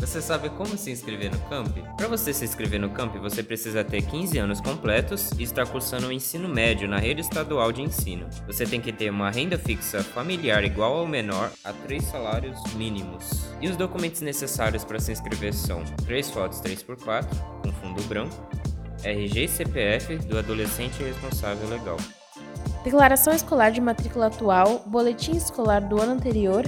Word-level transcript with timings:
Você 0.00 0.22
sabe 0.22 0.48
como 0.48 0.78
se 0.78 0.90
inscrever 0.90 1.30
no 1.30 1.38
Camp? 1.50 1.76
Para 1.96 2.08
você 2.08 2.32
se 2.32 2.42
inscrever 2.42 2.80
no 2.80 2.88
Camp, 2.88 3.14
você 3.16 3.42
precisa 3.42 3.84
ter 3.84 4.00
15 4.00 4.38
anos 4.38 4.58
completos 4.58 5.30
e 5.38 5.42
estar 5.42 5.66
cursando 5.68 6.08
o 6.08 6.12
ensino 6.12 6.48
médio 6.48 6.88
na 6.88 6.98
rede 6.98 7.20
estadual 7.20 7.70
de 7.70 7.82
ensino. 7.82 8.26
Você 8.46 8.64
tem 8.64 8.80
que 8.80 8.94
ter 8.94 9.10
uma 9.10 9.30
renda 9.30 9.58
fixa 9.58 10.02
familiar 10.02 10.64
igual 10.64 10.96
ou 10.96 11.06
menor 11.06 11.52
a 11.62 11.72
3 11.74 12.02
salários 12.02 12.58
mínimos. 12.74 13.46
E 13.60 13.68
os 13.68 13.76
documentos 13.76 14.22
necessários 14.22 14.84
para 14.84 14.98
se 14.98 15.12
inscrever 15.12 15.52
são 15.52 15.84
3 16.06 16.30
fotos 16.30 16.62
3x4 16.62 17.28
com 17.62 17.70
fundo 17.70 18.02
branco, 18.04 18.34
RG 19.04 19.44
e 19.44 19.48
CPF 19.48 20.16
do 20.16 20.38
adolescente 20.38 21.02
responsável 21.02 21.68
legal. 21.68 21.98
Declaração 22.82 23.34
escolar 23.34 23.70
de 23.70 23.82
matrícula 23.82 24.28
atual, 24.28 24.82
boletim 24.86 25.36
escolar 25.36 25.82
do 25.82 26.00
ano 26.00 26.12
anterior, 26.12 26.64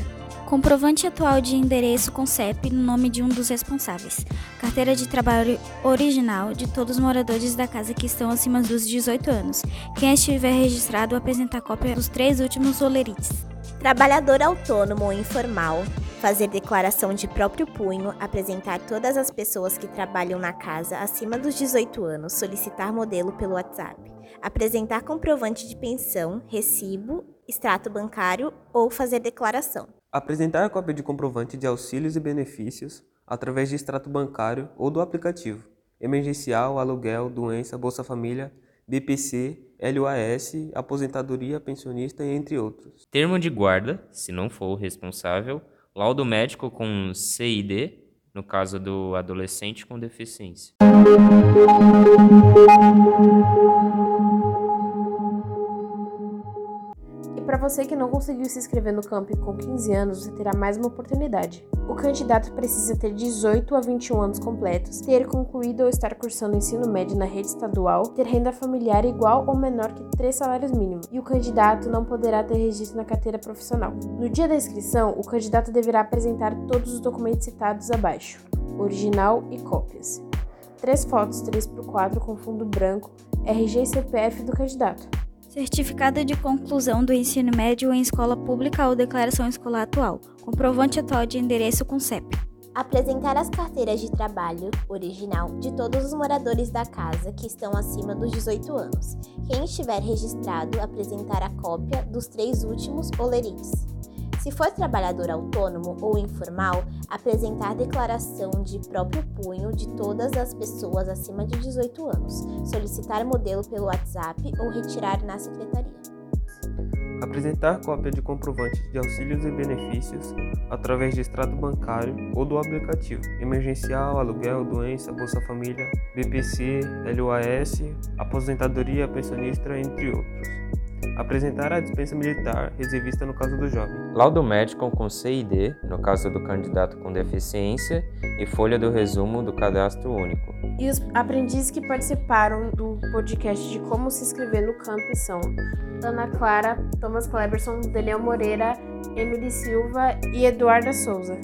comprovante 0.52 1.06
atual 1.06 1.40
de 1.40 1.56
endereço 1.56 2.12
com 2.12 2.26
CEP 2.26 2.68
no 2.68 2.82
nome 2.82 3.08
de 3.08 3.22
um 3.22 3.29
dos 3.29 3.48
responsáveis, 3.48 4.26
carteira 4.60 4.94
de 4.94 5.08
trabalho 5.08 5.58
original 5.82 6.52
de 6.52 6.68
todos 6.68 6.96
os 6.96 7.02
moradores 7.02 7.54
da 7.54 7.66
casa 7.66 7.94
que 7.94 8.04
estão 8.04 8.29
acima 8.29 8.60
dos 8.60 8.86
18 8.86 9.30
anos. 9.30 9.62
Quem 9.98 10.12
estiver 10.12 10.52
registrado 10.52 11.16
apresentar 11.16 11.62
cópia 11.62 11.94
dos 11.94 12.07
três 12.07 12.38
últimos 12.38 12.82
olerites. 12.82 13.30
Trabalhador 13.79 14.43
autônomo 14.43 15.07
ou 15.07 15.12
informal, 15.14 15.84
fazer 16.20 16.48
declaração 16.48 17.14
de 17.14 17.26
próprio 17.26 17.66
punho, 17.66 18.14
apresentar 18.21 18.79
todas 18.80 19.16
as 19.16 19.30
pessoas 19.30 19.79
que 19.79 19.88
trabalham 19.88 20.38
na 20.38 20.52
casa 20.52 20.98
acima 20.98 21.38
dos 21.38 21.54
18 21.54 22.04
anos, 22.04 22.34
solicitar 22.34 22.93
modelo 22.93 23.32
pelo 23.32 23.54
WhatsApp, 23.54 23.98
apresentar 24.43 25.00
comprovante 25.00 25.66
de 25.66 25.74
pensão, 25.76 26.43
recibo, 26.46 27.24
extrato 27.48 27.88
bancário 27.88 28.52
ou 28.71 28.90
fazer 28.90 29.18
declaração. 29.18 30.01
Apresentar 30.12 30.66
a 30.66 30.68
cópia 30.68 30.93
de 30.93 31.02
comprovante 31.02 31.57
de 31.57 31.66
auxílios 31.66 32.16
e 32.16 32.20
benefícios 32.20 33.02
através 33.27 33.70
de 33.70 33.77
extrato 33.77 34.11
bancário 34.11 34.68
ou 34.77 34.91
do 34.91 35.00
aplicativo. 35.00 35.66
Emergencial, 35.98 36.78
aluguel, 36.78 37.30
doença, 37.30 37.78
Bolsa 37.78 38.05
Família, 38.05 38.52
BPC, 38.86 39.58
LUAS, 39.80 40.52
aposentadoria, 40.74 41.58
pensionista, 41.58 42.22
entre 42.27 42.58
outros. 42.58 43.06
Termo 43.10 43.38
de 43.38 43.48
guarda, 43.48 44.06
se 44.10 44.33
não 44.33 44.50
for 44.50 44.66
o 44.66 44.74
responsável, 44.74 45.62
laudo 45.96 46.27
médico 46.27 46.70
com 46.70 47.14
CID, 47.14 47.98
no 48.34 48.42
caso 48.42 48.78
do 48.78 49.14
adolescente 49.16 49.86
com 49.86 49.98
deficiência. 49.98 50.74
Você 57.72 57.86
que 57.86 57.96
não 57.96 58.10
conseguiu 58.10 58.44
se 58.44 58.58
inscrever 58.58 58.92
no 58.92 59.00
camp 59.00 59.30
com 59.38 59.56
15 59.56 59.94
anos, 59.94 60.22
você 60.22 60.32
terá 60.32 60.50
mais 60.54 60.76
uma 60.76 60.88
oportunidade. 60.88 61.66
O 61.88 61.94
candidato 61.94 62.52
precisa 62.52 62.94
ter 62.94 63.14
18 63.14 63.74
a 63.74 63.80
21 63.80 64.20
anos 64.20 64.38
completos, 64.38 65.00
ter 65.00 65.26
concluído 65.26 65.84
ou 65.84 65.88
estar 65.88 66.14
cursando 66.16 66.54
ensino 66.54 66.86
médio 66.86 67.16
na 67.16 67.24
rede 67.24 67.48
estadual, 67.48 68.02
ter 68.08 68.26
renda 68.26 68.52
familiar 68.52 69.06
igual 69.06 69.46
ou 69.48 69.56
menor 69.56 69.94
que 69.94 70.04
3 70.18 70.34
salários 70.34 70.70
mínimos, 70.70 71.08
e 71.10 71.18
o 71.18 71.22
candidato 71.22 71.88
não 71.88 72.04
poderá 72.04 72.44
ter 72.44 72.56
registro 72.56 72.98
na 72.98 73.06
carteira 73.06 73.38
profissional. 73.38 73.94
No 74.18 74.28
dia 74.28 74.46
da 74.46 74.54
inscrição, 74.54 75.14
o 75.16 75.26
candidato 75.26 75.72
deverá 75.72 76.00
apresentar 76.00 76.54
todos 76.66 76.92
os 76.92 77.00
documentos 77.00 77.46
citados 77.46 77.90
abaixo, 77.90 78.38
original 78.78 79.44
e 79.50 79.58
cópias. 79.62 80.22
Três 80.76 81.04
fotos 81.04 81.42
3x4 81.42 82.18
com 82.18 82.36
fundo 82.36 82.66
branco, 82.66 83.10
RG 83.46 83.80
e 83.80 83.86
CPF 83.86 84.42
do 84.42 84.52
candidato 84.52 85.21
certificado 85.53 86.25
de 86.25 86.34
conclusão 86.34 87.05
do 87.05 87.12
ensino 87.12 87.55
médio 87.55 87.92
em 87.92 88.00
escola 88.00 88.34
pública 88.34 88.89
ou 88.89 88.97
declaração 88.97 89.47
escolar 89.47 89.83
atual, 89.83 90.19
comprovante 90.41 90.98
atual 90.98 91.27
de 91.27 91.39
endereço 91.39 91.84
com 91.84 92.00
CEP. 92.00 92.25
Apresentar 92.75 93.36
as 93.36 93.50
carteiras 93.50 94.00
de 94.00 94.11
trabalho 94.11 94.70
original 94.89 95.50
de 95.58 95.70
todos 95.73 96.06
os 96.06 96.14
moradores 96.14 96.70
da 96.70 96.86
casa 96.86 97.30
que 97.34 97.47
estão 97.47 97.77
acima 97.77 98.14
dos 98.14 98.30
18 98.33 98.73
anos. 98.73 99.18
Quem 99.46 99.62
estiver 99.64 100.01
registrado, 100.01 100.80
apresentar 100.80 101.42
a 101.42 101.51
cópia 101.51 102.02
dos 102.05 102.29
três 102.29 102.64
últimos 102.64 103.11
olerites. 103.18 103.92
Se 104.42 104.51
for 104.51 104.73
trabalhador 104.73 105.30
autônomo 105.30 105.97
ou 106.03 106.19
informal, 106.19 106.83
apresentar 107.08 107.77
declaração 107.77 108.51
de 108.64 108.80
próprio 108.89 109.23
punho 109.41 109.70
de 109.73 109.86
todas 109.95 110.33
as 110.33 110.53
pessoas 110.53 111.08
acima 111.08 111.47
de 111.47 111.57
18 111.61 112.07
anos, 112.08 112.45
solicitar 112.69 113.25
modelo 113.25 113.63
pelo 113.63 113.85
WhatsApp 113.86 114.42
ou 114.58 114.69
retirar 114.69 115.23
na 115.23 115.39
secretaria. 115.39 115.92
Apresentar 117.23 117.80
cópia 117.83 118.11
de 118.11 118.20
comprovante 118.20 118.83
de 118.91 118.98
auxílios 118.98 119.45
e 119.45 119.51
benefícios 119.53 120.35
através 120.70 121.14
de 121.14 121.20
extrato 121.20 121.55
bancário 121.55 122.17
ou 122.35 122.45
do 122.45 122.59
aplicativo 122.59 123.23
emergencial, 123.41 124.19
aluguel, 124.19 124.64
doença, 124.64 125.13
Bolsa 125.13 125.41
Família, 125.42 125.89
BPC, 126.17 126.80
LUAS, 127.17 127.80
aposentadoria, 128.19 129.07
pensionista, 129.07 129.79
entre 129.79 130.09
outros. 130.09 130.63
Apresentar 131.17 131.73
a 131.73 131.81
dispensa 131.81 132.15
militar 132.15 132.73
reservista 132.79 133.27
no 133.27 133.35
caso 133.35 133.57
do 133.57 133.69
jovem. 133.69 133.95
Laudo 134.15 134.43
médico 134.43 134.91
com 134.91 135.09
CID, 135.09 135.77
no 135.85 135.99
caso 135.99 136.31
do 136.31 136.43
candidato 136.45 136.97
com 136.99 137.13
deficiência, 137.13 138.05
e 138.39 138.47
folha 138.47 138.79
do 138.79 138.91
resumo 138.91 139.43
do 139.43 139.53
cadastro 139.53 140.12
único. 140.12 140.53
E 140.79 140.89
os 140.89 141.01
aprendizes 141.15 141.71
que 141.71 141.87
participaram 141.87 142.71
do 142.71 142.99
podcast 143.12 143.71
de 143.71 143.79
como 143.81 144.11
se 144.11 144.25
inscrever 144.25 144.67
no 144.67 144.75
camp 144.75 145.01
são 145.15 145.41
Ana 146.03 146.29
Clara, 146.29 146.77
Thomas 147.01 147.27
Cleberson, 147.27 147.81
Daniel 147.93 148.19
Moreira, 148.19 148.75
Emily 149.17 149.51
Silva 149.51 150.19
e 150.35 150.47
Eduarda 150.47 150.93
Souza. 150.93 151.39